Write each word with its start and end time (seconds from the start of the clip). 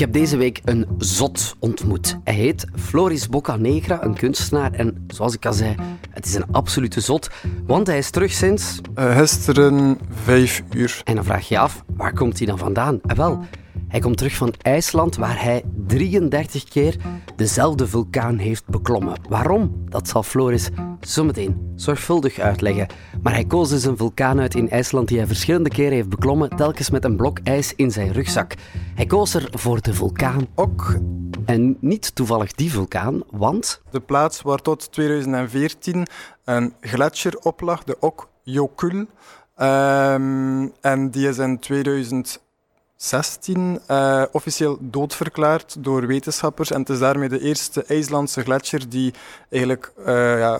heb 0.00 0.12
deze 0.12 0.36
week 0.36 0.60
een 0.64 0.86
zot 0.98 1.56
ontmoet. 1.58 2.18
Hij 2.24 2.34
heet 2.34 2.64
Floris 2.74 3.28
Boccanegra, 3.28 4.04
een 4.04 4.14
kunstenaar. 4.14 4.72
En 4.72 5.04
zoals 5.08 5.34
ik 5.34 5.46
al 5.46 5.52
zei, 5.52 5.74
het 6.10 6.26
is 6.26 6.34
een 6.34 6.52
absolute 6.52 7.00
zot. 7.00 7.30
Want 7.66 7.86
hij 7.86 7.98
is 7.98 8.10
terug 8.10 8.32
sinds... 8.32 8.80
Uh, 8.98 9.18
gisteren 9.18 9.98
vijf 10.24 10.62
uur. 10.74 11.00
En 11.04 11.14
dan 11.14 11.24
vraag 11.24 11.48
je 11.48 11.54
je 11.54 11.60
af, 11.60 11.84
waar 11.96 12.12
komt 12.12 12.38
hij 12.38 12.46
dan 12.46 12.58
vandaan? 12.58 13.00
En 13.06 13.16
wel, 13.16 13.44
hij 13.90 14.00
komt 14.00 14.16
terug 14.16 14.34
van 14.34 14.54
IJsland, 14.62 15.16
waar 15.16 15.42
hij 15.42 15.64
33 15.86 16.64
keer 16.64 16.96
dezelfde 17.36 17.86
vulkaan 17.86 18.38
heeft 18.38 18.66
beklommen. 18.66 19.16
Waarom? 19.28 19.84
Dat 19.88 20.08
zal 20.08 20.22
Floris 20.22 20.68
zometeen 21.00 21.72
zorgvuldig 21.74 22.38
uitleggen. 22.38 22.86
Maar 23.22 23.32
hij 23.32 23.44
koos 23.44 23.68
dus 23.68 23.84
een 23.84 23.96
vulkaan 23.96 24.40
uit 24.40 24.54
in 24.54 24.70
IJsland 24.70 25.08
die 25.08 25.18
hij 25.18 25.26
verschillende 25.26 25.68
keren 25.70 25.92
heeft 25.92 26.08
beklommen, 26.08 26.56
telkens 26.56 26.90
met 26.90 27.04
een 27.04 27.16
blok 27.16 27.38
ijs 27.42 27.74
in 27.74 27.90
zijn 27.90 28.12
rugzak. 28.12 28.54
Hij 28.94 29.06
koos 29.06 29.34
er 29.34 29.48
voor 29.50 29.80
de 29.80 29.94
vulkaan 29.94 30.46
Ok. 30.54 30.98
En 31.44 31.76
niet 31.80 32.14
toevallig 32.14 32.52
die 32.52 32.70
vulkaan, 32.72 33.22
want... 33.30 33.82
De 33.90 34.00
plaats 34.00 34.42
waar 34.42 34.58
tot 34.58 34.92
2014 34.92 36.06
een 36.44 36.74
gletsjer 36.80 37.38
op 37.42 37.60
lag, 37.60 37.84
de 37.84 37.96
Ok 38.00 38.28
Jokul. 38.42 39.06
Um, 39.56 40.72
en 40.80 41.10
die 41.10 41.28
is 41.28 41.38
in 41.38 41.58
2000 41.58 42.40
16 43.00 43.80
uh, 43.90 44.22
officieel 44.32 44.78
doodverklaard 44.80 45.76
door 45.78 46.06
wetenschappers. 46.06 46.70
En 46.70 46.80
het 46.80 46.88
is 46.88 46.98
daarmee 46.98 47.28
de 47.28 47.40
eerste 47.40 47.84
IJslandse 47.84 48.42
gletsjer 48.42 48.88
die 48.88 49.14
eigenlijk 49.50 49.92
uh, 49.98 50.06
ja, 50.38 50.58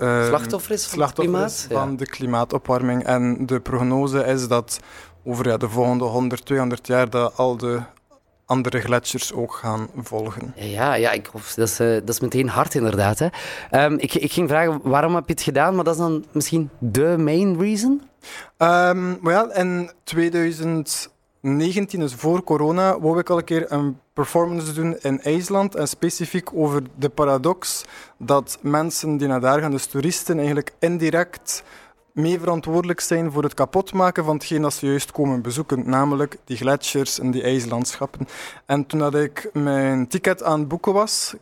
uh, 0.00 0.26
slachtoffer 0.26 0.72
is 0.72 0.86
van, 0.86 0.98
slachtoffer 0.98 1.32
klimaat? 1.32 1.66
Van 1.70 1.96
de 1.96 2.06
klimaatopwarming. 2.06 3.04
En 3.04 3.46
de 3.46 3.60
prognose 3.60 4.24
is 4.24 4.48
dat 4.48 4.80
over 5.24 5.48
ja, 5.48 5.56
de 5.56 5.68
volgende 5.68 6.04
100, 6.04 6.44
200 6.46 6.86
jaar 6.86 7.10
dat 7.10 7.36
al 7.36 7.56
de 7.56 7.80
andere 8.46 8.80
gletsjers 8.80 9.32
ook 9.32 9.54
gaan 9.54 9.88
volgen. 9.96 10.52
Ja, 10.56 10.94
ja 10.94 11.12
ik, 11.12 11.30
dat, 11.54 11.68
is, 11.68 11.76
dat 11.76 12.08
is 12.08 12.20
meteen 12.20 12.48
hard 12.48 12.74
inderdaad. 12.74 13.18
Hè. 13.18 13.28
Um, 13.84 13.98
ik, 13.98 14.14
ik 14.14 14.32
ging 14.32 14.48
vragen, 14.48 14.80
waarom 14.82 15.14
heb 15.14 15.26
je 15.26 15.32
het 15.32 15.42
gedaan? 15.42 15.74
Maar 15.74 15.84
dat 15.84 15.94
is 15.94 16.00
dan 16.00 16.24
misschien 16.32 16.70
de 16.78 17.14
main 17.18 17.58
reason? 17.58 18.02
Um, 18.58 19.18
well, 19.22 19.50
in 19.52 19.90
2000... 20.04 21.12
19, 21.46 22.00
dus 22.00 22.14
voor 22.14 22.42
corona, 22.42 23.00
wou 23.00 23.18
ik 23.18 23.30
al 23.30 23.38
een 23.38 23.44
keer 23.44 23.72
een 23.72 23.98
performance 24.12 24.72
doen 24.72 24.96
in 24.98 25.22
IJsland. 25.22 25.74
En 25.74 25.88
specifiek 25.88 26.54
over 26.54 26.82
de 26.96 27.08
paradox 27.08 27.84
dat 28.18 28.58
mensen 28.60 29.16
die 29.16 29.28
naar 29.28 29.40
daar 29.40 29.60
gaan, 29.60 29.70
dus 29.70 29.86
toeristen, 29.86 30.36
eigenlijk 30.38 30.72
indirect 30.78 31.62
mee 32.12 32.38
verantwoordelijk 32.38 33.00
zijn 33.00 33.32
voor 33.32 33.42
het 33.42 33.54
kapotmaken 33.54 34.24
van 34.24 34.34
hetgeen 34.34 34.62
dat 34.62 34.72
ze 34.72 34.86
juist 34.86 35.12
komen 35.12 35.42
bezoeken, 35.42 35.88
namelijk 35.88 36.36
die 36.44 36.56
gletsjers 36.56 37.18
en 37.18 37.30
die 37.30 37.42
ijslandschappen. 37.42 38.28
En 38.66 38.86
toen 38.86 38.98
dat 38.98 39.14
ik 39.14 39.50
mijn 39.52 40.06
ticket 40.08 40.42
aan 40.42 40.58
het 40.58 40.68
boeken 40.68 40.92
was, 40.92 41.34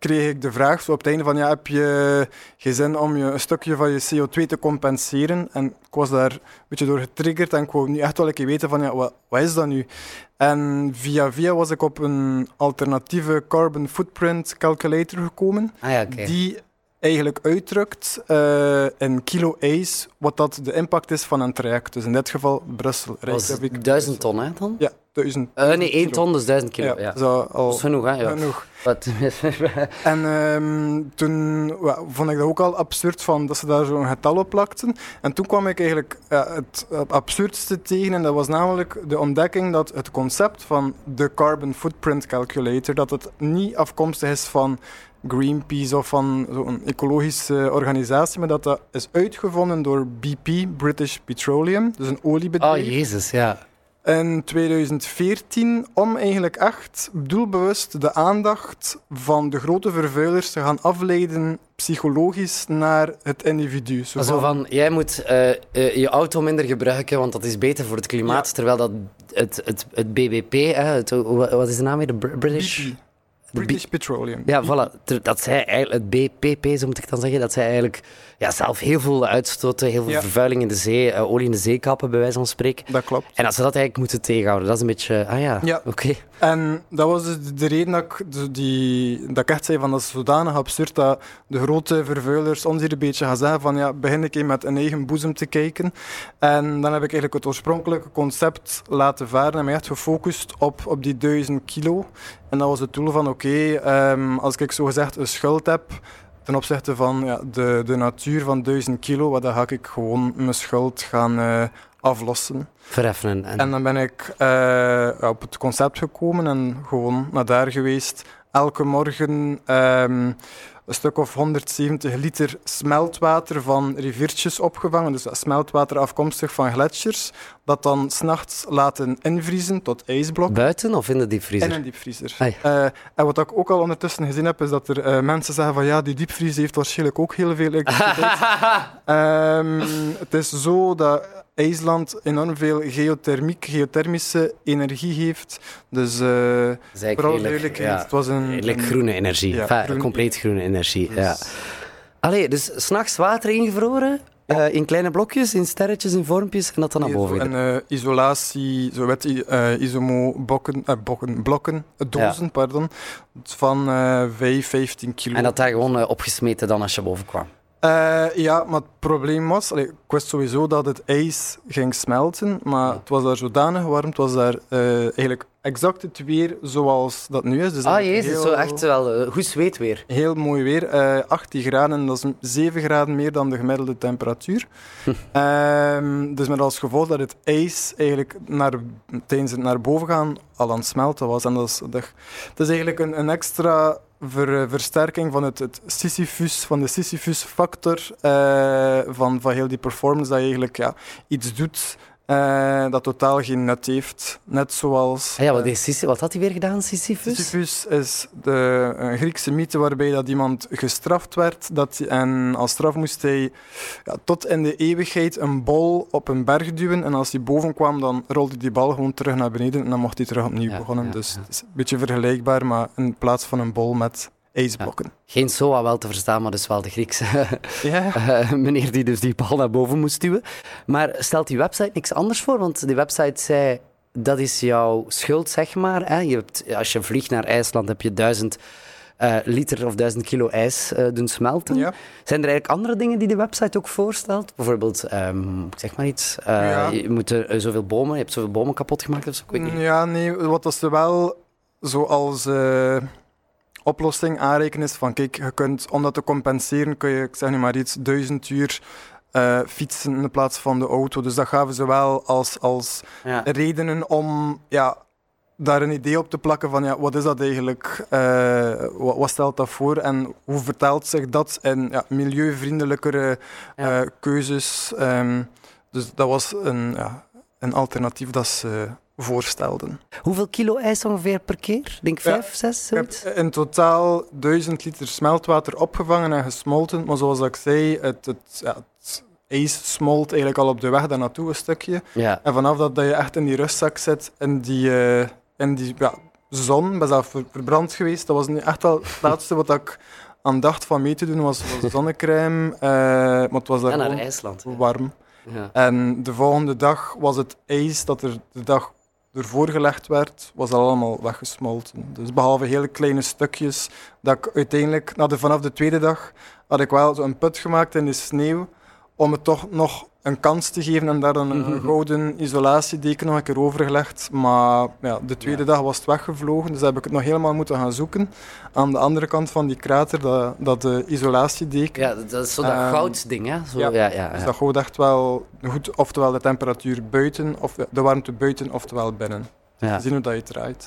kreeg 0.00 0.30
ik 0.30 0.42
de 0.42 0.52
vraag 0.52 0.82
zo 0.82 0.92
op 0.92 0.98
het 0.98 1.06
einde 1.06 1.24
van 1.24 1.36
ja, 1.36 1.48
heb 1.48 1.66
je 1.66 2.28
geen 2.56 2.74
zin 2.74 2.98
om 2.98 3.16
je 3.16 3.24
een 3.24 3.40
stukje 3.40 3.76
van 3.76 3.90
je 3.90 4.02
CO2 4.14 4.46
te 4.46 4.58
compenseren? 4.58 5.48
En 5.52 5.64
ik 5.66 5.94
was 5.94 6.10
daar 6.10 6.32
een 6.32 6.40
beetje 6.68 6.86
door 6.86 6.98
getriggerd 6.98 7.52
en 7.52 7.62
ik 7.62 7.70
wou 7.70 7.88
nu 7.88 7.98
echt 7.98 8.18
wel 8.18 8.26
een 8.26 8.34
keer 8.34 8.46
weten 8.46 8.68
van 8.68 8.82
ja, 8.82 8.94
wat, 8.94 9.14
wat 9.28 9.40
is 9.40 9.54
dat 9.54 9.66
nu? 9.66 9.86
En 10.36 10.90
via 10.94 11.32
via 11.32 11.54
was 11.54 11.70
ik 11.70 11.82
op 11.82 11.98
een 11.98 12.48
alternatieve 12.56 13.44
carbon 13.48 13.88
footprint 13.88 14.56
calculator 14.56 15.18
gekomen, 15.18 15.72
ah 15.80 15.90
ja, 15.90 16.02
okay. 16.02 16.26
die 16.26 16.58
eigenlijk 17.00 17.38
uitdrukt 17.42 18.22
uh, 18.28 18.84
in 18.98 19.24
kilo 19.24 19.56
ijs 19.58 20.08
wat 20.18 20.36
dat 20.36 20.60
de 20.62 20.72
impact 20.72 21.10
is 21.10 21.22
van 21.22 21.40
een 21.40 21.52
traject. 21.52 21.92
Dus 21.92 22.04
in 22.04 22.12
dit 22.12 22.30
geval 22.30 22.62
Brussel. 22.76 23.16
Reykjavik. 23.20 23.84
Duizend 23.84 24.20
ton, 24.20 24.38
hè, 24.38 24.52
dan? 24.58 24.76
Ja, 24.78 24.90
duizend. 25.12 25.48
Uh, 25.54 25.74
nee, 25.74 25.90
één 25.90 26.10
ton, 26.10 26.32
dus 26.32 26.46
duizend 26.46 26.72
kilo. 26.72 26.86
Ja, 26.86 27.00
ja. 27.00 27.16
Zo, 27.16 27.40
al 27.40 27.64
dat 27.64 27.74
is 27.74 27.80
genoeg, 27.80 28.04
hè? 28.04 28.14
Ja. 28.14 28.28
Genoeg. 28.30 28.66
en 30.04 30.24
um, 30.24 31.14
toen 31.14 31.74
vond 32.08 32.30
ik 32.30 32.36
dat 32.36 32.46
ook 32.46 32.60
al 32.60 32.76
absurd 32.76 33.22
van 33.22 33.46
dat 33.46 33.56
ze 33.56 33.66
daar 33.66 33.84
zo'n 33.84 34.06
getal 34.06 34.36
op 34.36 34.48
plakten. 34.48 34.96
En 35.20 35.32
toen 35.32 35.46
kwam 35.46 35.66
ik 35.66 35.78
eigenlijk 35.78 36.18
het 36.28 36.86
absurdste 37.08 37.82
tegen 37.82 38.12
en 38.14 38.22
dat 38.22 38.34
was 38.34 38.48
namelijk 38.48 39.02
de 39.06 39.18
ontdekking 39.18 39.72
dat 39.72 39.92
het 39.94 40.10
concept 40.10 40.62
van 40.62 40.94
de 41.04 41.34
Carbon 41.34 41.74
Footprint 41.74 42.26
Calculator, 42.26 42.94
dat 42.94 43.10
het 43.10 43.30
niet 43.38 43.76
afkomstig 43.76 44.30
is 44.30 44.44
van 44.44 44.78
Greenpeace 45.28 45.96
of 45.96 46.08
van 46.08 46.46
zo'n 46.52 46.82
ecologische 46.86 47.68
organisatie, 47.72 48.38
maar 48.38 48.48
dat 48.48 48.62
dat 48.62 48.80
is 48.92 49.08
uitgevonden 49.12 49.82
door 49.82 50.06
BP, 50.06 50.66
British 50.76 51.16
Petroleum, 51.24 51.92
dus 51.96 52.08
een 52.08 52.18
oliebedrijf. 52.22 52.82
Oh, 52.82 52.90
jezus, 52.92 53.30
ja. 53.30 53.68
In 54.04 54.44
2014 54.44 55.86
om 55.94 56.16
eigenlijk 56.16 56.56
echt 56.56 57.10
doelbewust 57.12 58.00
de 58.00 58.14
aandacht 58.14 58.98
van 59.10 59.50
de 59.50 59.58
grote 59.58 59.90
vervuilers 59.90 60.50
te 60.50 60.60
gaan 60.60 60.80
afleiden 60.80 61.58
psychologisch 61.76 62.64
naar 62.68 63.14
het 63.22 63.42
individu. 63.42 64.04
Zo 64.04 64.22
van, 64.22 64.40
van 64.40 64.66
jij 64.68 64.90
moet 64.90 65.22
uh, 65.30 65.48
uh, 65.48 65.54
je 65.96 66.08
auto 66.08 66.40
minder 66.40 66.64
gebruiken, 66.64 67.18
want 67.18 67.32
dat 67.32 67.44
is 67.44 67.58
beter 67.58 67.84
voor 67.84 67.96
het 67.96 68.06
klimaat, 68.06 68.46
ja. 68.46 68.52
terwijl 68.52 68.76
dat 68.76 68.90
het, 69.32 69.62
het, 69.64 69.86
het 69.94 70.14
BBP, 70.14 70.52
hè, 70.52 70.82
het, 70.82 71.10
wat 71.10 71.68
is 71.68 71.76
de 71.76 71.82
naam 71.82 71.98
weer? 71.98 72.06
De 72.06 72.14
British... 72.14 72.86
BP. 72.86 72.96
British 73.52 73.84
Petroleum. 73.84 74.42
Ja, 74.46 74.64
voilà. 74.64 75.20
Dat 75.22 75.40
zij 75.40 75.64
eigenlijk, 75.64 76.02
het 76.02 76.10
BPP, 76.10 76.78
zo 76.78 76.86
moet 76.86 76.98
ik 76.98 77.08
dan 77.08 77.20
zeggen, 77.20 77.40
dat 77.40 77.52
zij 77.52 77.66
eigenlijk 77.66 78.00
ja, 78.40 78.50
zelf 78.50 78.78
heel 78.78 79.00
veel 79.00 79.26
uitstoten, 79.26 79.88
heel 79.88 80.02
veel 80.02 80.12
ja. 80.12 80.20
vervuiling 80.20 80.62
in 80.62 80.68
de 80.68 80.74
zee, 80.74 81.12
uh, 81.12 81.30
olie 81.30 81.44
in 81.44 81.50
de 81.50 81.58
zee 81.58 81.78
kappen, 81.78 82.10
bij 82.10 82.18
wijze 82.20 82.34
van 82.34 82.46
spreken. 82.46 82.92
Dat 82.92 83.04
klopt. 83.04 83.26
En 83.34 83.44
dat 83.44 83.54
ze 83.54 83.62
dat 83.62 83.74
eigenlijk 83.74 83.96
moeten 83.98 84.20
tegenhouden. 84.20 84.66
Dat 84.66 84.76
is 84.76 84.82
een 84.82 84.86
beetje, 84.86 85.26
ah 85.28 85.40
ja, 85.40 85.60
ja. 85.62 85.76
oké. 85.76 85.88
Okay. 85.88 86.18
En 86.38 86.82
dat 86.90 87.08
was 87.08 87.24
dus 87.24 87.36
de 87.54 87.66
reden 87.66 87.92
dat 87.92 88.02
ik, 88.02 88.24
die, 88.54 89.26
dat 89.26 89.38
ik 89.38 89.50
echt 89.50 89.64
zei 89.64 89.78
van 89.78 89.90
dat 89.90 90.00
is 90.00 90.10
zodanig 90.10 90.54
absurd 90.54 90.94
dat 90.94 91.22
de 91.46 91.58
grote 91.58 92.04
vervuilers 92.04 92.66
ons 92.66 92.80
hier 92.80 92.92
een 92.92 92.98
beetje 92.98 93.24
gaan 93.24 93.36
zeggen 93.36 93.60
van 93.60 93.76
ja, 93.76 93.92
begin 93.92 94.24
ik 94.24 94.44
met 94.44 94.64
een 94.64 94.76
eigen 94.76 95.06
boezem 95.06 95.34
te 95.34 95.46
kijken. 95.46 95.92
En 96.38 96.64
dan 96.80 96.92
heb 96.92 97.02
ik 97.02 97.12
eigenlijk 97.12 97.34
het 97.34 97.46
oorspronkelijke 97.46 98.10
concept 98.12 98.82
laten 98.88 99.28
varen 99.28 99.58
en 99.58 99.64
mij 99.64 99.74
echt 99.74 99.86
gefocust 99.86 100.54
op, 100.58 100.82
op 100.86 101.02
die 101.02 101.16
duizend 101.16 101.62
kilo. 101.64 102.06
En 102.48 102.58
dat 102.58 102.68
was 102.68 102.80
het 102.80 102.92
doel 102.92 103.10
van 103.10 103.28
oké, 103.28 103.76
okay, 103.76 104.10
um, 104.12 104.38
als 104.38 104.56
ik 104.56 104.72
zo 104.72 104.84
gezegd 104.84 105.16
een 105.16 105.28
schuld 105.28 105.66
heb 105.66 105.82
ten 106.50 106.58
opzichte 106.58 106.96
van 106.96 107.24
ja, 107.24 107.40
de, 107.52 107.82
de 107.84 107.96
natuur 107.96 108.44
van 108.44 108.62
1000 108.62 108.98
kilo, 109.00 109.30
wat 109.30 109.42
dan 109.42 109.54
ga 109.54 109.64
ik 109.66 109.86
gewoon 109.86 110.32
mijn 110.36 110.54
schuld 110.54 111.02
gaan 111.02 111.38
uh, 111.38 111.62
aflossen. 112.00 112.68
Vereffenen. 112.78 113.44
En... 113.44 113.58
en 113.58 113.70
dan 113.70 113.82
ben 113.82 113.96
ik 113.96 114.34
uh, 114.38 115.08
op 115.20 115.40
het 115.40 115.58
concept 115.58 115.98
gekomen 115.98 116.46
en 116.46 116.76
gewoon 116.86 117.28
naar 117.32 117.44
daar 117.44 117.72
geweest. 117.72 118.24
Elke 118.50 118.84
morgen 118.84 119.60
um, 119.66 120.36
een 120.86 120.94
stuk 120.94 121.18
of 121.18 121.34
170 121.34 122.14
liter 122.14 122.58
smeltwater 122.64 123.62
van 123.62 123.94
riviertjes 123.96 124.60
opgevangen. 124.60 125.12
Dus 125.12 125.26
smeltwater 125.30 125.98
afkomstig 125.98 126.52
van 126.52 126.72
gletsjers. 126.72 127.32
Dat 127.70 127.82
dan 127.82 128.10
s'nachts 128.10 128.64
laten 128.68 129.18
invriezen 129.22 129.82
tot 129.82 130.02
ijsblok. 130.06 130.52
Buiten 130.52 130.94
of 130.94 131.08
in 131.08 131.18
de 131.18 131.26
diepvriezer? 131.26 131.68
In 131.68 131.74
een 131.74 131.82
diepvriezer. 131.82 132.36
Uh, 132.40 132.84
en 133.14 133.24
wat 133.24 133.38
ik 133.38 133.58
ook 133.58 133.70
al 133.70 133.80
ondertussen 133.80 134.26
gezien 134.26 134.44
heb, 134.44 134.60
is 134.62 134.70
dat 134.70 134.88
er 134.88 135.06
uh, 135.06 135.20
mensen 135.20 135.54
zeggen 135.54 135.74
van 135.74 135.84
ja, 135.84 136.02
die 136.02 136.14
diepvriezer 136.14 136.60
heeft 136.60 136.74
waarschijnlijk 136.74 137.18
ook 137.18 137.34
heel 137.34 137.56
veel 137.56 137.74
um, 137.74 137.82
het 140.24 140.34
is 140.34 140.48
zo 140.62 140.94
dat 140.94 141.28
IJsland 141.54 142.20
enorm 142.22 142.56
veel 142.56 142.82
geothermiek, 142.84 143.64
geothermische 143.64 144.54
energie 144.64 145.24
heeft. 145.24 145.60
Dus 145.88 146.20
uh, 146.20 146.70
vooral 146.92 147.38
redelijk, 147.38 147.78
ja, 147.78 147.98
het 147.98 148.10
was 148.10 148.26
een... 148.26 148.50
Redelijk 148.50 148.82
groene 148.82 149.12
energie. 149.12 149.54
Ja, 149.54 149.60
enfin, 149.60 149.84
groen, 149.84 149.98
compleet 149.98 150.36
groene 150.36 150.62
energie, 150.62 151.08
dus. 151.08 151.16
ja. 151.16 151.36
Allee, 152.20 152.48
dus 152.48 152.70
s'nachts 152.76 153.16
water 153.16 153.50
ingevroren, 153.50 154.20
uh, 154.52 154.74
in 154.74 154.84
kleine 154.84 155.10
blokjes, 155.10 155.54
in 155.54 155.66
sterretjes, 155.66 156.12
in 156.12 156.24
vormpjes 156.24 156.72
en 156.72 156.80
dat 156.80 156.92
dan 156.92 157.00
naar 157.00 157.10
boven. 157.10 157.40
En 157.40 157.52
uh, 157.52 157.80
isolatie, 157.88 158.90
zo 158.94 159.06
wet 159.06 159.24
uh, 159.24 159.80
isomo 159.80 160.34
bokken, 160.38 160.84
bokken, 161.04 161.42
blokken, 161.42 161.84
dozen, 162.08 162.44
ja. 162.44 162.50
pardon, 162.50 162.88
van 163.42 163.84
5, 164.36 164.68
15 164.68 165.14
kilo. 165.14 165.36
En 165.36 165.42
dat 165.42 165.56
daar 165.56 165.68
gewoon 165.68 166.06
opgesmeten 166.06 166.68
dan 166.68 166.82
als 166.82 166.94
je 166.94 167.02
boven 167.02 167.26
kwam? 167.26 167.46
Uh, 167.84 168.34
ja, 168.34 168.64
maar 168.64 168.80
het 168.80 168.98
probleem 168.98 169.48
was, 169.48 169.72
allee, 169.72 169.84
ik 169.84 169.92
wist 170.08 170.26
sowieso 170.26 170.66
dat 170.66 170.86
het 170.86 171.04
ijs 171.04 171.58
ging 171.68 171.94
smelten, 171.94 172.60
maar 172.62 172.92
het 172.92 173.08
was 173.08 173.22
daar 173.22 173.36
zodanig 173.36 173.82
warm, 173.82 174.06
het 174.08 174.16
was 174.16 174.32
daar 174.34 174.54
uh, 174.68 175.02
eigenlijk 175.02 175.46
exact 175.60 176.02
het 176.02 176.24
weer 176.24 176.56
zoals 176.62 177.26
dat 177.30 177.44
nu 177.44 177.64
is. 177.64 177.72
Dus 177.72 177.84
ah 177.84 178.00
jezus, 178.00 178.32
heel, 178.32 178.42
zo 178.42 178.52
echt 178.52 178.80
wel 178.80 179.20
uh, 179.20 179.32
goed 179.32 179.46
zweet 179.46 179.78
weer. 179.78 180.04
Heel 180.06 180.34
mooi 180.34 180.62
weer, 180.62 180.88
18 181.26 181.62
graden, 181.62 182.06
dat 182.06 182.24
is 182.40 182.52
7 182.54 182.82
graden 182.82 183.14
meer 183.14 183.32
dan 183.32 183.50
de 183.50 183.56
gemiddelde 183.56 183.98
temperatuur. 183.98 184.66
um, 185.32 186.34
dus 186.34 186.48
met 186.48 186.60
als 186.60 186.78
gevolg 186.78 187.08
dat 187.08 187.18
het 187.18 187.36
ijs 187.44 187.94
eigenlijk 187.96 188.36
naar, 188.46 188.72
tijdens 189.26 189.50
het 189.50 189.60
naar 189.60 189.80
boven 189.80 190.06
gaan 190.06 190.36
al 190.56 190.70
aan 190.70 190.78
het 190.78 190.86
smelten 190.86 191.26
was. 191.26 191.44
En 191.44 191.54
dat 191.54 191.68
is, 191.68 191.78
dat, 191.78 192.12
dat 192.54 192.66
is 192.66 192.68
eigenlijk 192.68 192.98
een, 192.98 193.18
een 193.18 193.30
extra 193.30 193.98
ver, 194.20 194.68
versterking 194.68 195.32
van, 195.32 195.42
het, 195.42 195.58
het 195.58 195.80
Sisyphus, 195.86 196.64
van 196.64 196.80
de 196.80 196.86
Sisyphus-factor 196.86 197.98
uh, 198.22 199.00
van, 199.06 199.40
van 199.40 199.52
heel 199.52 199.68
die 199.68 199.78
performance, 199.78 200.30
dat 200.30 200.38
je 200.38 200.44
eigenlijk 200.44 200.76
ja, 200.76 200.94
iets 201.28 201.54
doet 201.54 201.96
eh, 202.30 202.90
dat 202.90 203.02
totaal 203.02 203.42
geen 203.42 203.64
nut 203.64 203.86
heeft. 203.86 204.40
Net 204.44 204.72
zoals... 204.72 205.36
Ah 205.38 205.44
ja, 205.44 205.52
wat, 205.52 205.64
eh, 205.64 205.70
is 205.70 205.82
Sisyphus- 205.82 206.08
wat 206.08 206.20
had 206.20 206.32
hij 206.32 206.40
weer 206.42 206.50
gedaan, 206.50 206.82
Sisyphus? 206.82 207.36
Sisyphus 207.36 207.86
is 207.86 208.26
de, 208.42 208.94
een 208.96 209.16
Griekse 209.18 209.50
mythe 209.50 209.78
waarbij 209.78 210.10
dat 210.10 210.28
iemand 210.28 210.66
gestraft 210.70 211.34
werd 211.34 211.68
dat, 211.72 211.98
en 212.08 212.54
als 212.56 212.70
straf 212.70 212.94
moest 212.94 213.22
hij 213.22 213.52
ja, 214.04 214.14
tot 214.24 214.46
in 214.46 214.62
de 214.62 214.76
eeuwigheid 214.76 215.38
een 215.40 215.64
bol 215.64 216.08
op 216.10 216.28
een 216.28 216.44
berg 216.44 216.74
duwen 216.74 217.04
en 217.04 217.14
als 217.14 217.32
hij 217.32 217.42
boven 217.42 217.74
kwam 217.74 218.00
dan 218.00 218.24
rolde 218.28 218.56
die 218.56 218.70
bal 218.70 218.90
gewoon 218.90 219.14
terug 219.14 219.34
naar 219.34 219.50
beneden 219.50 219.84
en 219.84 219.90
dan 219.90 220.00
mocht 220.00 220.16
hij 220.18 220.26
terug 220.26 220.44
opnieuw 220.44 220.70
Ja, 220.70 220.78
begonnen. 220.78 221.04
ja, 221.04 221.10
dus 221.10 221.34
het 221.34 221.48
is 221.48 221.60
een 221.60 221.68
beetje 221.74 221.98
vergelijkbaar, 221.98 222.66
maar 222.66 222.88
in 222.96 223.14
plaats 223.18 223.44
van 223.44 223.60
een 223.60 223.72
bol 223.72 223.94
met 223.94 224.30
ijsblokken. 224.52 225.12
Geen 225.26 225.48
SOA 225.48 225.82
wel 225.82 225.98
te 225.98 226.06
verstaan, 226.06 226.42
maar 226.42 226.50
dus 226.50 226.66
wel 226.66 226.82
de 226.82 226.90
Griekse 226.90 227.24
Ja. 227.82 228.14
eh, 228.14 228.52
meneer 228.52 228.92
die 228.92 229.04
dus 229.04 229.20
die 229.20 229.34
bal 229.34 229.56
naar 229.56 229.70
boven 229.70 229.98
moest 229.98 230.20
duwen. 230.20 230.42
Maar 230.86 231.14
stelt 231.18 231.46
die 231.46 231.56
website 231.58 231.90
niks 231.94 232.12
anders 232.12 232.42
voor? 232.42 232.58
Want 232.58 232.86
die 232.86 232.96
website 232.96 233.42
zei, 233.42 233.78
dat 234.12 234.38
is 234.38 234.60
jouw 234.60 235.04
schuld, 235.08 235.50
zeg 235.50 235.74
maar. 235.74 236.08
Hè? 236.08 236.18
Je 236.20 236.34
hebt, 236.36 236.64
als 236.74 236.92
je 236.92 237.02
vliegt 237.02 237.30
naar 237.30 237.44
IJsland, 237.44 237.88
heb 237.88 238.02
je 238.02 238.12
duizend 238.14 238.56
eh, 239.16 239.36
liter 239.44 239.86
of 239.86 239.94
duizend 239.94 240.24
kilo 240.24 240.48
ijs 240.48 240.92
eh, 240.92 241.06
doen 241.12 241.28
smelten. 241.28 241.76
Ja. 241.76 241.92
Zijn 242.24 242.42
er 242.42 242.48
eigenlijk 242.48 242.66
andere 242.68 242.96
dingen 242.96 243.18
die 243.18 243.28
de 243.28 243.36
website 243.36 243.78
ook 243.78 243.88
voorstelt? 243.88 244.52
Bijvoorbeeld, 244.56 245.04
ik 245.72 245.78
zeg 245.78 245.96
maar 245.96 246.06
iets, 246.06 246.36
Ja. 246.46 246.88
je 246.88 247.10
moet 247.10 247.30
er, 247.30 247.60
zoveel 247.60 247.84
bomen, 247.86 248.12
je 248.12 248.18
hebt 248.20 248.32
zoveel 248.32 248.50
bomen 248.50 248.74
kapot 248.74 249.02
gemaakt 249.02 249.28
of 249.28 249.34
zo. 249.34 249.44
Ja, 249.78 250.04
nee, 250.04 250.32
wat 250.36 250.62
dat 250.62 250.74
ze 250.74 250.90
wel 250.90 251.44
zoals 251.80 252.44
oplossing 253.82 254.38
aanrekenen 254.38 254.86
is 254.86 254.92
van 254.94 255.12
kijk, 255.12 255.36
je 255.36 255.50
kunt, 255.50 255.90
om 255.90 256.02
dat 256.02 256.14
te 256.14 256.22
compenseren 256.24 256.96
kun 256.96 257.10
je, 257.10 257.22
ik 257.22 257.36
zeg 257.36 257.50
nu 257.50 257.58
maar 257.58 257.76
iets, 257.76 257.94
duizend 258.00 258.48
uur 258.48 258.80
eh, 259.30 259.60
fietsen 259.66 260.16
in 260.16 260.30
plaats 260.30 260.58
van 260.58 260.78
de 260.78 260.86
auto. 260.86 261.20
Dus 261.20 261.34
dat 261.34 261.48
gaven 261.48 261.74
ze 261.74 261.86
wel 261.86 262.26
als, 262.26 262.60
als 262.60 263.00
Ja. 263.24 263.40
redenen 263.44 264.08
om 264.10 264.60
ja, 264.68 264.96
daar 265.56 265.82
een 265.82 265.90
idee 265.90 266.18
op 266.18 266.30
te 266.30 266.38
plakken 266.38 266.70
van 266.70 266.84
ja, 266.84 266.98
wat 266.98 267.14
is 267.14 267.22
dat 267.24 267.40
eigenlijk, 267.40 268.06
eh, 268.08 268.72
wat, 268.92 269.16
wat 269.16 269.30
stelt 269.30 269.56
dat 269.56 269.68
voor 269.68 269.96
en 269.96 270.34
hoe 270.44 270.58
vertaalt 270.58 271.06
zich 271.06 271.28
dat 271.28 271.58
in 271.62 271.88
ja, 271.90 272.04
milieuvriendelijkere 272.08 273.38
Ja. 273.76 274.00
eh, 274.00 274.06
keuzes. 274.20 274.92
Ehm, 274.96 275.42
dus 275.90 276.14
dat 276.14 276.28
was 276.28 276.54
een, 276.62 276.92
ja, 276.96 277.24
een 277.58 277.72
alternatief 277.72 278.30
dat 278.30 278.46
ze 278.46 278.88
voorstelden. 279.22 280.00
Hoeveel 280.22 280.48
kilo 280.48 280.76
ijs 280.76 281.04
ongeveer 281.04 281.38
per 281.38 281.56
keer? 281.56 281.76
Ik 281.76 281.98
Denk 282.02 282.18
Ja, 282.18 282.30
vijf, 282.32 282.54
zes, 282.54 282.90
Ik 282.90 282.96
heb 282.96 283.10
zoiets? 283.12 283.38
in 283.38 283.50
totaal 283.50 284.22
1000 284.30 284.84
liter 284.84 285.06
smeltwater 285.08 285.76
opgevangen 285.76 286.32
en 286.32 286.42
gesmolten. 286.44 287.04
Maar 287.04 287.16
zoals 287.16 287.40
ik 287.40 287.56
zei, 287.56 287.98
het, 288.00 288.26
het, 288.26 288.60
ja, 288.64 288.74
het 288.98 289.24
ijs 289.48 289.92
smolt 289.92 290.28
eigenlijk 290.30 290.60
al 290.60 290.68
op 290.68 290.80
de 290.80 290.88
weg 290.88 291.06
daar 291.06 291.18
naartoe 291.18 291.48
een 291.48 291.54
stukje. 291.54 292.02
Ja. 292.12 292.40
En 292.42 292.52
vanaf 292.52 292.76
dat, 292.76 292.94
dat 292.94 293.04
je 293.04 293.14
echt 293.14 293.36
in 293.36 293.44
die 293.44 293.56
rustzak 293.56 293.98
zit, 293.98 294.32
in 294.38 294.60
die, 294.60 294.90
eh, 295.20 295.28
in 295.56 295.74
die 295.74 295.94
ja, 295.98 296.14
zon, 296.48 296.98
ben 296.98 297.08
zelf 297.08 297.26
ver- 297.26 297.44
verbrand 297.52 297.92
geweest. 297.92 298.26
Dat 298.26 298.36
was 298.36 298.46
nu 298.46 298.58
echt 298.58 298.84
al 298.84 298.96
het 299.02 299.18
laatste 299.22 299.54
wat 299.54 299.70
ik 299.70 299.98
aan 300.42 300.60
dacht 300.60 300.84
van 300.84 301.02
mee 301.02 301.14
te 301.14 301.26
doen, 301.26 301.40
was, 301.40 301.62
was 301.80 301.90
zonnecrème. 301.90 302.74
eh, 302.74 302.80
maar 302.80 303.48
het 303.60 303.68
was 303.68 303.80
daar 303.80 303.92
En 303.92 303.98
naar 303.98 304.10
IJsland. 304.18 304.62
warm. 304.64 305.12
Ja. 305.54 305.70
En 305.72 306.22
de 306.22 306.34
volgende 306.34 306.76
dag 306.76 307.14
was 307.18 307.36
het 307.36 307.56
ijs 307.66 308.04
dat 308.04 308.22
er 308.22 308.36
de 308.52 308.62
dag 308.62 308.92
ervoor 309.32 309.68
gelegd 309.68 310.06
werd, 310.06 310.52
was 310.54 310.72
al 310.72 310.86
allemaal 310.86 311.22
weggesmolten. 311.22 312.12
Dus 312.12 312.32
behalve 312.32 312.64
hele 312.64 312.88
kleine 312.88 313.22
stukjes, 313.22 313.90
dat 314.20 314.36
ik 314.36 314.50
uiteindelijk, 314.54 315.16
na 315.16 315.26
de, 315.26 315.38
vanaf 315.38 315.60
de 315.60 315.72
tweede 315.72 315.98
dag, 315.98 316.32
had 316.66 316.80
ik 316.80 316.90
wel 316.90 317.14
zo 317.14 317.22
een 317.22 317.38
put 317.38 317.58
gemaakt 317.58 317.94
in 317.94 318.06
de 318.06 318.12
sneeuw, 318.12 318.68
om 319.16 319.32
het 319.32 319.44
toch 319.44 319.70
nog 319.70 320.08
een 320.22 320.40
kans 320.40 320.68
te 320.68 320.82
geven 320.82 321.08
en 321.08 321.20
daar 321.20 321.36
een, 321.36 321.50
een 321.50 321.80
gouden 321.80 322.42
isolatiedeken 322.42 323.26
nog 323.26 323.36
een 323.36 323.42
keer 323.42 323.58
overgelegd. 323.60 324.28
Maar 324.32 324.88
ja, 325.00 325.18
de 325.26 325.36
tweede 325.36 325.64
dag 325.64 325.80
was 325.80 325.96
het 325.96 326.06
weggevlogen, 326.06 326.72
dus 326.72 326.80
heb 326.80 326.96
ik 326.96 327.04
het 327.04 327.12
nog 327.12 327.22
helemaal 327.22 327.54
moeten 327.54 327.76
gaan 327.76 327.92
zoeken. 327.92 328.30
Aan 328.72 328.90
de 328.90 328.98
andere 328.98 329.26
kant 329.26 329.50
van 329.50 329.66
die 329.66 329.76
krater, 329.76 330.20
dat, 330.20 330.54
dat 330.58 330.82
de 330.82 331.04
isolatiedeken. 331.06 332.02
Ja, 332.02 332.14
dat 332.14 332.44
is 332.46 332.54
zo 332.54 332.62
dat 332.62 332.70
Ehm, 332.70 332.90
goudsding, 332.90 333.46
hè? 333.46 333.58
Zo, 333.72 333.78
ja, 333.78 333.88
ja. 333.90 334.10
ja, 334.12 334.28
Dus 334.28 334.44
dat 334.44 334.56
houdt 334.56 334.76
echt 334.76 334.96
wel 334.96 335.46
goed, 335.68 335.96
oftewel 335.96 336.32
de 336.32 336.40
temperatuur 336.40 337.02
buiten, 337.10 337.56
of 337.58 337.74
de 337.90 338.00
warmte 338.00 338.32
buiten, 338.32 338.70
oftewel 338.72 339.12
binnen. 339.12 339.46
Zien 340.00 340.12
hoe 340.12 340.20
dat 340.20 340.32
je 340.32 340.38
het 340.38 340.46
draait. 340.46 340.86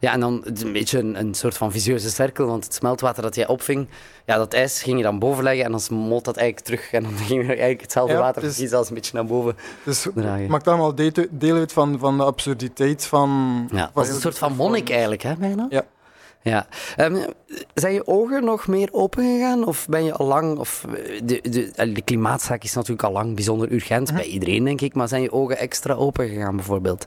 Ja. 0.00 0.12
En 0.12 0.20
dan 0.20 0.42
een 0.44 0.72
beetje 0.72 0.98
een, 0.98 1.18
een 1.18 1.34
soort 1.34 1.56
van 1.56 1.72
visieuze 1.72 2.10
cirkel, 2.10 2.46
want 2.46 2.64
het 2.64 2.74
smeltwater 2.74 3.22
dat 3.22 3.34
jij 3.34 3.46
opving, 3.46 3.88
ja, 4.26 4.36
dat 4.36 4.54
ijs 4.54 4.82
ging 4.82 4.96
je 4.96 5.02
dan 5.02 5.18
boven 5.18 5.44
leggen 5.44 5.64
en 5.64 5.70
dan 5.70 5.80
smolt 5.80 6.24
dat 6.24 6.36
eigenlijk 6.36 6.66
terug 6.66 6.92
en 6.92 7.02
dan 7.02 7.12
ging 7.26 7.40
je 7.42 7.46
eigenlijk 7.48 7.80
hetzelfde 7.80 8.12
Ja, 8.14 8.20
water 8.20 8.42
is- 8.42 8.54
precies 8.54 8.72
als 8.72 8.88
een 8.88 8.94
beetje 8.94 9.14
naar 9.14 9.26
boven 9.26 9.56
Dus 9.84 10.06
draaien. 10.14 10.40
het 10.40 10.48
maakt 10.48 10.68
allemaal 10.68 10.94
deel, 10.94 11.10
deel 11.30 11.56
uit 11.56 11.72
van, 11.72 11.98
van 11.98 12.16
de 12.16 12.24
absurditeit 12.24 13.06
van... 13.06 13.68
Ja, 13.72 13.90
dat 13.94 14.04
is 14.06 14.14
een 14.14 14.20
soort 14.20 14.38
van 14.38 14.54
monnik 14.56 14.90
eigenlijk, 14.90 15.22
hè, 15.22 15.34
bijna? 15.36 15.66
Ja. 15.70 15.84
Ja. 16.42 16.66
Ehm, 16.96 17.16
zijn 17.74 17.94
je 17.94 18.06
ogen 18.06 18.44
nog 18.44 18.66
meer 18.66 18.88
open 18.92 19.24
gegaan? 19.24 19.66
Of 19.66 19.86
ben 19.88 20.04
je 20.04 20.12
al 20.12 20.26
lang... 20.26 20.58
Of, 20.58 20.84
eh, 20.88 21.20
de, 21.24 21.40
de, 21.74 21.92
de 21.92 22.02
klimaatzaak 22.02 22.64
is 22.64 22.74
natuurlijk 22.74 23.02
al 23.02 23.12
lang 23.12 23.34
bijzonder 23.34 23.72
urgent 23.72 24.08
Mhm. 24.08 24.16
bij 24.16 24.26
iedereen, 24.26 24.64
denk 24.64 24.80
ik. 24.80 24.94
Maar 24.94 25.08
zijn 25.08 25.22
je 25.22 25.32
ogen 25.32 25.58
extra 25.58 25.94
open 25.94 26.28
gegaan, 26.28 26.56
bijvoorbeeld? 26.56 27.06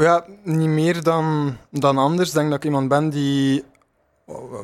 Ja, 0.00 0.24
niet 0.42 0.68
meer 0.68 1.02
dan, 1.02 1.56
dan 1.70 1.98
anders. 1.98 2.28
Ik 2.28 2.34
denk 2.34 2.48
dat 2.48 2.58
ik 2.58 2.64
iemand 2.64 2.88
ben 2.88 3.10
die 3.10 3.64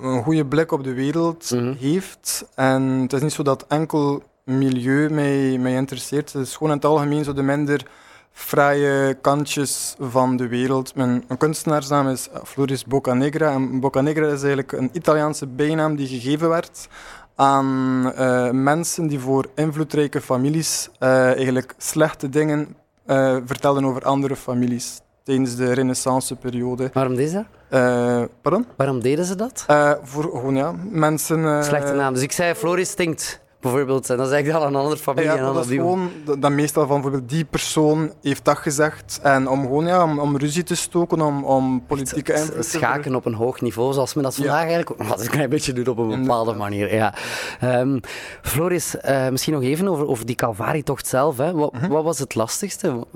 een 0.02 0.22
goede 0.22 0.46
blik 0.46 0.72
op 0.72 0.84
de 0.84 0.94
wereld 0.94 1.50
Mhm. 1.50 1.74
heeft. 1.78 2.44
En 2.54 2.82
het 2.82 3.12
is 3.12 3.20
niet 3.20 3.32
zo 3.32 3.42
dat 3.42 3.64
enkel 3.68 4.22
milieu 4.44 5.10
mij, 5.10 5.58
mij 5.58 5.74
interesseert. 5.74 6.32
Het 6.32 6.46
is 6.46 6.52
gewoon 6.52 6.68
in 6.68 6.76
het 6.76 6.84
algemeen 6.84 7.24
zo 7.24 7.32
de 7.32 7.42
minder 7.42 7.86
fraaie 8.32 9.14
kantjes 9.14 9.94
van 10.00 10.36
de 10.36 10.48
wereld. 10.48 10.94
Mijn, 10.94 11.24
kunstenaarsnaam 11.38 12.08
is 12.08 12.28
Floris 12.44 12.84
Boccanegra. 12.84 13.52
En 13.52 13.80
Boccanegra 13.80 14.24
is 14.26 14.30
eigenlijk 14.42 14.72
een 14.72 14.90
Italiaanse 14.92 15.46
bijnaam 15.46 15.96
die 15.96 16.06
gegeven 16.08 16.48
werd 16.48 16.88
aan 17.34 18.12
eh, 18.14 18.50
mensen 18.50 19.06
die 19.06 19.18
voor 19.18 19.46
invloedrijke 19.54 20.20
families 20.20 20.88
eh, 20.98 21.24
eigenlijk 21.24 21.74
slechte 21.78 22.28
dingen 22.28 22.76
eh, 23.06 23.36
vertelden 23.44 23.84
over 23.84 24.02
andere 24.02 24.36
families 24.36 25.00
tijdens 25.26 25.56
de 25.56 25.72
renaissance-periode. 25.72 26.90
Waarom 26.92 27.14
deden 27.14 27.30
ze 27.30 27.36
dat? 27.36 27.46
Eh, 27.80 28.22
pardon? 28.42 28.66
Waarom 28.76 29.00
deden 29.00 29.24
ze 29.24 29.34
dat? 29.36 29.64
Eh, 29.66 29.92
voor 30.02 30.22
gewoon 30.22 30.54
ja, 30.56 30.74
mensen. 30.90 31.44
eh, 31.44 31.62
Slechte 31.62 31.92
naam. 31.92 32.14
Dus 32.14 32.22
ik 32.22 32.32
zei 32.32 32.54
Floris 32.54 32.88
stinkt, 32.90 33.40
bijvoorbeeld. 33.60 34.10
En 34.10 34.16
dan 34.16 34.26
zeg 34.26 34.40
ik 34.40 34.50
aan 34.52 34.62
een 34.62 34.74
andere 34.76 34.96
familie. 34.96 35.30
Ja, 35.30 35.36
en 35.36 35.42
dat 35.54 35.64
is 35.64 35.70
gewoon 35.76 36.10
dat, 36.38 36.50
meestal 36.50 36.86
van 36.86 37.00
bijvoorbeeld 37.00 37.30
die 37.30 37.44
persoon 37.44 38.12
heeft 38.22 38.44
dat 38.44 38.58
gezegd. 38.58 39.18
En 39.22 39.48
om 39.48 39.60
gewoon 39.62 39.86
ja, 39.86 40.02
om, 40.02 40.18
om 40.18 40.36
ruzie 40.36 40.62
te 40.62 40.74
stoken, 40.74 41.20
om, 41.20 41.44
om 41.44 41.84
politieke 41.86 42.32
invloed 42.32 42.64
Schaken 42.66 43.14
op 43.14 43.24
een 43.24 43.34
hoog 43.34 43.60
niveau, 43.60 43.92
zoals 43.92 44.14
men 44.14 44.24
dat 44.24 44.36
Ja. 44.36 44.42
vandaag 44.42 44.60
eigenlijk 44.60 44.90
ook 44.90 45.18
een 45.20 45.28
klein 45.28 45.48
beetje 45.50 45.72
doet 45.72 45.88
op 45.88 45.98
een 45.98 46.20
bepaalde 46.20 46.54
manier. 46.54 46.94
Ja. 46.94 47.14
Ehm, 47.60 47.98
Floris, 48.42 48.96
misschien 49.30 49.52
nog 49.52 49.62
even 49.62 49.88
over, 49.88 50.06
over 50.06 50.26
die 50.26 50.36
Calvarietocht 50.36 51.06
zelf. 51.06 51.36
Hè. 51.36 51.52
Wat, 51.52 51.72
Mhm. 51.72 51.88
wat 51.88 52.04
was 52.04 52.18
het 52.18 52.34
lastigste? 52.34 53.06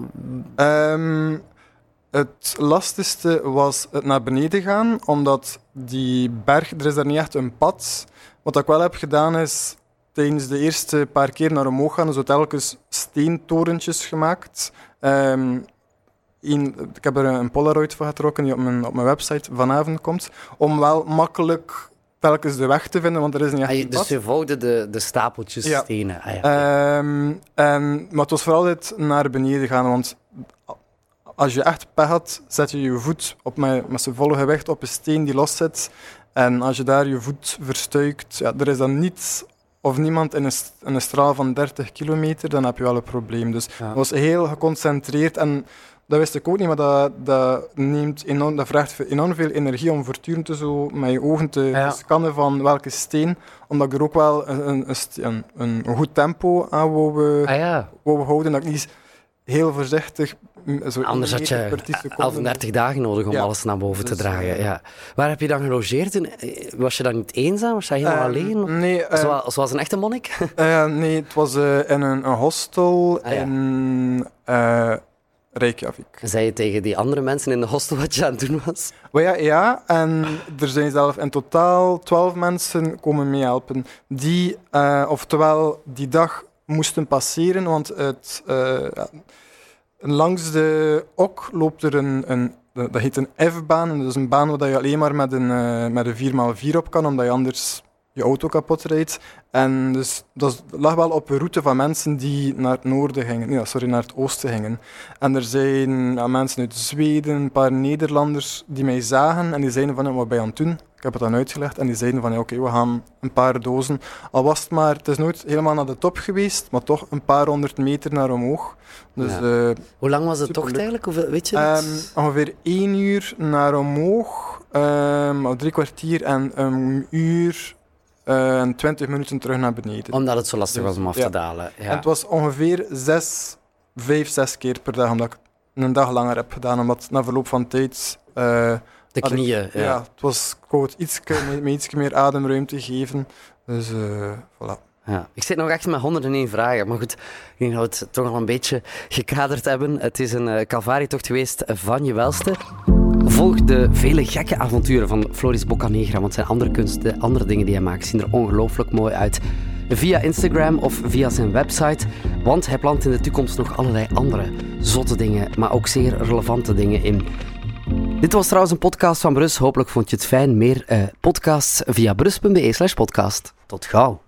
Ehm, 0.57 1.37
het 2.11 2.55
lastigste 2.59 3.41
was 3.51 3.87
het 3.91 4.05
naar 4.05 4.23
beneden 4.23 4.63
gaan, 4.63 4.99
omdat 5.05 5.59
die 5.73 6.31
berg, 6.31 6.71
er 6.71 6.87
is 6.87 6.95
daar 6.95 7.07
niet 7.07 7.17
echt 7.19 7.35
een 7.35 7.57
pad. 7.57 8.05
Wat 8.43 8.57
ik 8.57 8.67
wel 8.67 8.81
heb 8.81 8.95
gedaan 8.95 9.37
is 9.37 9.77
tijdens 10.13 10.49
de 10.49 10.59
eerste 10.59 11.09
paar 11.13 11.31
keer 11.31 11.53
naar 11.53 11.67
omhoog 11.67 11.95
gaan, 11.95 12.13
zo 12.13 12.23
telkens 12.23 12.77
steentorentjes 12.89 14.07
gemaakt. 14.07 14.73
Ehm, 15.01 15.59
een- 16.41 16.91
ik 16.95 17.05
heb 17.05 17.17
er 17.17 17.25
een 17.25 17.51
Polaroid 17.51 17.95
van 17.95 18.07
getrokken 18.07 18.45
die 18.45 18.53
op 18.53 18.59
mijn, 18.59 18.85
op 18.87 18.95
mijn 18.95 19.07
website 19.07 19.51
vanavond 19.55 20.01
komt, 20.01 20.31
om 20.59 20.79
wel 20.79 21.05
makkelijk 21.05 21.89
telkens 22.19 22.57
de 22.57 22.67
weg 22.67 22.89
te 22.89 23.01
vinden, 23.01 23.21
want 23.21 23.35
er 23.35 23.41
is 23.41 23.53
niet 23.53 23.61
echt 23.61 23.71
Ah, 23.71 23.77
een 23.79 23.89
dus 23.91 23.99
pad. 23.99 24.09
je 24.09 24.21
volgde 24.21 24.57
de, 24.57 24.89
de 24.91 25.01
stapeltjes 25.01 25.65
Ja. 25.65 25.81
stenen. 25.83 26.23
Ah, 26.23 26.35
ja. 26.35 26.41
Ehm, 26.99 27.33
en, 27.55 28.07
maar 28.11 28.21
het 28.21 28.31
was 28.31 28.43
vooral 28.43 28.65
het 28.65 28.93
naar 28.97 29.31
beneden 29.31 29.69
gaan, 29.69 29.89
want 29.89 30.17
als 31.37 31.55
je 31.55 31.63
echt 31.63 31.87
pech 31.95 32.07
had, 32.09 32.43
zet 32.49 32.71
je 32.71 32.81
je 32.81 32.99
voet 32.99 33.37
op 33.43 33.57
met, 33.57 33.89
met 33.89 34.01
zijn 34.01 34.15
volle 34.15 34.37
gewicht 34.37 34.69
op 34.69 34.83
een 34.83 34.89
steen 34.89 35.25
die 35.25 35.35
los 35.35 35.57
zit. 35.57 35.91
En 36.33 36.63
als 36.63 36.77
je 36.77 36.83
daar 36.83 37.07
je 37.07 37.21
voet 37.21 37.59
verstuikt, 37.61 38.37
ja, 38.39 38.53
er 38.59 38.69
is 38.69 38.77
dan 38.79 38.99
niets 38.99 39.45
of 39.81 39.99
niemand 39.99 40.35
in 40.35 40.45
een, 40.45 40.53
in 40.85 40.95
een 40.95 41.01
straal 41.01 41.35
van 41.35 41.55
30 41.55 41.93
kilometer, 41.93 42.49
dan 42.49 42.65
heb 42.65 42.77
je 42.77 42.83
wel 42.83 42.97
een 42.97 43.03
probleem. 43.03 43.53
Dus 43.53 43.69
Ja. 43.79 43.87
het 43.87 43.97
was 43.97 44.11
heel 44.11 44.47
geconcentreerd 44.47 45.37
en 45.37 45.67
dat 46.07 46.19
wist 46.19 46.35
ik 46.35 46.49
ook 46.49 46.59
niet, 46.59 46.67
maar 46.67 46.77
dat, 46.77 47.13
dat, 47.27 47.69
neemt 47.75 48.25
enorm, 48.25 48.57
dat 48.57 48.67
vraagt 48.67 48.99
enorm 49.09 49.35
veel 49.35 49.49
energie 49.51 49.93
om 49.93 50.05
voortdurend 50.05 50.47
te 50.47 50.57
zo 50.57 50.89
met 50.93 51.11
je 51.11 51.23
ogen 51.23 51.49
te 51.49 51.61
Ja. 51.61 51.91
scannen 51.91 52.35
van 52.35 52.63
welke 52.63 52.91
steen, 52.91 53.37
omdat 53.69 53.87
ik 53.87 53.93
er 53.99 54.03
ook 54.03 54.15
wel 54.15 54.49
een, 54.49 54.95
een, 55.21 55.45
een, 55.57 55.85
goed 55.97 56.15
tempo 56.15 56.67
aan 56.71 56.93
wou, 56.93 57.47
ah 57.47 57.57
ja, 57.57 57.89
wou 58.03 58.23
houden, 58.23 58.53
dat 58.53 58.63
ik 58.65 58.71
niet 58.71 58.89
heel 59.51 59.73
voorzichtig 59.73 60.35
m, 60.65 60.91
zo 60.91 61.03
anders 61.03 61.33
had 61.33 61.49
je 61.49 61.67
per 61.69 61.83
10 61.83 61.95
seconden- 61.95 62.27
38 62.27 62.71
dagen 62.71 63.03
nodig 63.03 63.27
om 63.27 63.33
Ja. 63.33 63.41
alles 63.43 63.65
naar 63.65 63.77
boven 63.77 64.05
te 64.05 64.11
Dus, 64.11 64.19
dragen. 64.21 64.51
eh, 64.57 64.63
Ja. 64.63 64.81
Waar 65.15 65.29
heb 65.29 65.41
je 65.41 65.49
dan 65.49 65.61
gelogeerd? 65.63 66.15
In- 66.15 66.31
eh, 66.39 66.73
Was 66.77 66.97
je 66.97 67.03
dan 67.03 67.15
niet 67.17 67.35
eenzaam? 67.35 67.75
Was 67.75 67.89
je 67.89 67.95
helemaal 67.95 68.17
Ehm, 68.17 68.25
alleen? 68.27 68.79
Nee, 68.79 69.05
eh, 69.05 69.19
Zoals, 69.21 69.55
zoals 69.55 69.73
een 69.73 69.79
echte 69.79 69.97
monnik? 69.97 70.27
eh, 70.55 70.85
nee, 70.85 71.17
het 71.17 71.35
was 71.35 71.55
eh, 71.57 71.79
in 71.91 72.01
een, 72.01 72.27
een 72.29 72.35
hostel 72.35 73.21
Ah, 73.23 73.33
ja. 73.33 73.41
in, 73.41 74.27
eh, 74.45 74.93
Reykjavik. 75.53 76.07
Zei 76.23 76.45
je 76.45 76.53
tegen 76.53 76.83
die 76.83 76.99
andere 76.99 77.21
mensen 77.21 77.53
in 77.53 77.61
de 77.61 77.67
hostel 77.67 77.97
wat 77.97 78.15
je 78.15 78.25
aan 78.27 78.31
het 78.37 78.47
doen 78.47 78.61
was? 78.65 78.93
Maar 79.13 79.23
ja, 79.23 79.37
ja, 79.37 79.83
en 79.87 80.25
er 80.61 80.69
zijn 80.69 80.91
zelf 80.91 81.17
in 81.17 81.31
totaal 81.31 81.99
twaalf 81.99 82.35
mensen 82.35 83.01
komen 83.01 83.31
meehelpen 83.31 83.87
die, 84.09 84.57
oftewel 85.09 85.83
die 85.85 86.09
dag 86.09 86.45
moesten 86.71 87.07
passeren, 87.07 87.65
want 87.65 87.89
het, 87.89 88.43
uh, 88.49 88.89
langs 89.99 90.53
de 90.53 91.05
ok 91.15 91.49
loopt 91.53 91.83
er 91.83 91.95
een, 91.95 92.25
een 92.27 92.55
dat 92.73 92.99
heet 92.99 93.17
een 93.17 93.29
F-baan. 93.37 93.99
Dat 93.99 94.09
is 94.09 94.15
een 94.15 94.29
baan 94.29 94.59
waar 94.59 94.69
je 94.69 94.77
alleen 94.77 94.99
maar 94.99 95.15
met 95.15 95.33
een, 95.33 95.51
uh, 95.51 95.87
met 95.87 96.07
een 96.07 96.33
4x4 96.33 96.77
op 96.77 96.91
kan, 96.91 97.07
omdat 97.07 97.25
je 97.25 97.31
anders 97.31 97.83
je 98.13 98.23
auto 98.23 98.49
kapot 98.49 98.83
rijdt. 98.83 99.21
En 99.51 99.93
dus 99.93 100.25
dat 100.35 100.63
lag 100.71 100.95
wel 100.95 101.11
op 101.11 101.31
een 101.31 101.37
route 101.39 101.63
van 101.63 101.77
mensen 101.77 102.17
die 102.17 102.55
naar 102.55 102.73
het 102.73 102.85
noorden 102.85 103.25
gingen, 103.25 103.49
nee, 103.49 103.65
sorry, 103.65 103.89
naar 103.89 104.03
het 104.03 104.17
oosten 104.17 104.51
gingen. 104.51 104.81
En 105.19 105.35
er 105.35 105.43
zijn 105.43 106.15
ja, 106.15 106.27
mensen 106.27 106.61
uit 106.61 106.75
Zweden, 106.75 107.35
een 107.35 107.51
paar 107.51 107.73
Nederlanders 107.73 108.65
die 108.67 108.85
mij 108.85 109.01
zagen 109.01 109.55
en 109.55 109.61
die 109.61 109.71
zeiden 109.71 109.95
van, 109.95 110.15
wat 110.15 110.29
ben 110.29 110.37
je 110.37 110.43
aan 110.43 110.49
het 110.49 110.57
doen? 110.57 110.79
Ik 110.97 111.03
heb 111.07 111.13
het 111.13 111.23
dan 111.23 111.35
uitgelegd 111.35 111.79
en 111.79 111.87
die 111.87 111.95
zeiden 111.95 112.21
van, 112.21 112.33
ja, 112.33 112.39
oké, 112.39 112.61
we 112.61 112.69
gaan 112.69 113.05
een 113.21 113.33
paar 113.33 113.61
dozen. 113.61 114.01
Al 114.31 114.45
was 114.45 114.61
het 114.61 114.71
maar, 114.71 114.97
het 114.97 115.09
is 115.09 115.17
nooit 115.17 115.45
helemaal 115.47 115.75
naar 115.75 115.87
de 115.87 115.99
top 115.99 116.17
geweest, 116.17 116.69
maar 116.71 116.83
toch 116.83 117.07
een 117.11 117.23
paar 117.25 117.47
honderd 117.47 117.79
meter 117.79 118.13
naar 118.13 118.31
omhoog. 118.31 118.77
Dus, 119.15 119.33
ja. 119.33 119.41
uh, 119.41 119.71
Hoe 119.99 120.11
lang 120.11 120.25
was 120.25 120.39
de 120.39 120.49
tocht 120.49 120.75
eigenlijk? 120.75 121.05
Hoeveel, 121.05 121.29
weet 121.29 121.49
je 121.49 121.57
um, 121.57 122.25
ongeveer 122.25 122.55
één 122.63 122.95
uur 122.95 123.35
naar 123.37 123.75
omhoog, 123.75 124.61
um, 124.73 125.57
drie 125.57 125.73
kwartier 125.73 126.23
en 126.23 126.53
een 126.55 127.07
uur 127.11 127.79
uh, 128.25 128.61
en 128.61 128.75
20 128.75 129.09
minuten 129.09 129.39
terug 129.39 129.57
naar 129.57 129.73
beneden. 129.73 130.13
Omdat 130.13 130.37
het 130.37 130.47
zo 130.47 130.57
lastig 130.57 130.83
was 130.83 130.97
om 130.97 131.07
af 131.07 131.17
te 131.17 131.31
dalen. 131.31 131.73
Ja. 131.79 131.85
En 131.85 131.97
het 131.97 132.05
was 132.05 132.27
ongeveer 132.27 132.87
zes, 132.91 133.57
vijf, 133.97 134.29
zes 134.29 134.59
keer 134.59 134.81
per 134.83 134.93
dag, 134.93 135.11
omdat 135.11 135.27
ik 135.27 135.39
een 135.75 135.93
dag 135.93 136.11
langer 136.11 136.37
heb 136.37 136.53
gedaan, 136.53 136.81
omdat 136.81 137.09
na 137.11 137.25
verloop 137.25 137.47
van 137.47 137.67
tijd... 137.67 138.19
Uh, 138.35 138.75
de 139.13 139.21
knieën, 139.21 139.65
ik, 139.65 139.73
ja. 139.73 139.99
Het 139.99 140.21
was, 140.21 140.57
het 140.71 140.95
iets, 140.99 141.21
met, 141.63 141.65
iets 141.65 141.95
meer 141.95 142.15
ademruimte 142.15 142.81
geven. 142.81 143.29
Dus 143.67 143.91
uh, 143.91 144.33
voilà. 144.55 144.89
Ja. 145.05 145.29
Ik 145.33 145.43
zit 145.43 145.57
nog 145.57 145.69
echt 145.69 145.87
met 145.87 146.01
101 146.01 146.49
vragen, 146.49 146.89
maar 146.89 146.99
goed, 146.99 147.13
ik 147.13 147.59
denk 147.59 147.73
dat 147.73 147.99
we 147.99 148.05
het 148.05 148.13
toch 148.13 148.29
al 148.29 148.37
een 148.37 148.45
beetje 148.45 148.83
gekaderd 149.09 149.65
hebben. 149.65 150.01
Het 150.01 150.21
is 150.21 150.33
een 150.33 150.47
uh, 150.47 150.61
geweest 151.07 151.63
van 151.67 152.05
je 152.05 152.13
welste. 152.13 152.55
Volg 153.41 153.65
de 153.65 153.89
vele 153.91 154.25
gekke 154.25 154.59
avonturen 154.59 155.09
van 155.09 155.29
Floris 155.33 155.67
Boccanegra, 155.67 156.21
want 156.21 156.35
zijn 156.35 156.47
andere 156.47 156.71
kunsten, 156.71 157.21
andere 157.21 157.45
dingen 157.45 157.65
die 157.65 157.75
hij 157.75 157.85
maakt, 157.85 158.07
zien 158.07 158.21
er 158.21 158.29
ongelooflijk 158.31 158.91
mooi 158.91 159.15
uit. 159.15 159.41
Via 159.89 160.19
Instagram 160.19 160.79
of 160.79 161.01
via 161.05 161.29
zijn 161.29 161.53
website, 161.53 162.07
want 162.45 162.67
hij 162.67 162.79
plant 162.79 163.05
in 163.05 163.11
de 163.11 163.21
toekomst 163.21 163.59
nog 163.59 163.77
allerlei 163.77 164.07
andere 164.15 164.53
zotte 164.81 165.17
dingen, 165.17 165.51
maar 165.59 165.73
ook 165.73 165.87
zeer 165.87 166.17
relevante 166.17 166.75
dingen 166.75 167.03
in. 167.03 167.27
Dit 168.21 168.33
was 168.33 168.47
trouwens 168.47 168.73
een 168.73 168.79
podcast 168.79 169.21
van 169.21 169.35
Brus. 169.35 169.57
Hopelijk 169.57 169.89
vond 169.89 170.11
je 170.11 170.17
het 170.17 170.27
fijn. 170.27 170.57
Meer 170.57 170.85
uh, 170.89 171.03
podcasts 171.21 171.83
via 171.87 172.15
brus.be 172.15 172.73
slash 172.73 172.95
podcast. 172.95 173.55
Tot 173.67 173.87
gauw. 173.87 174.21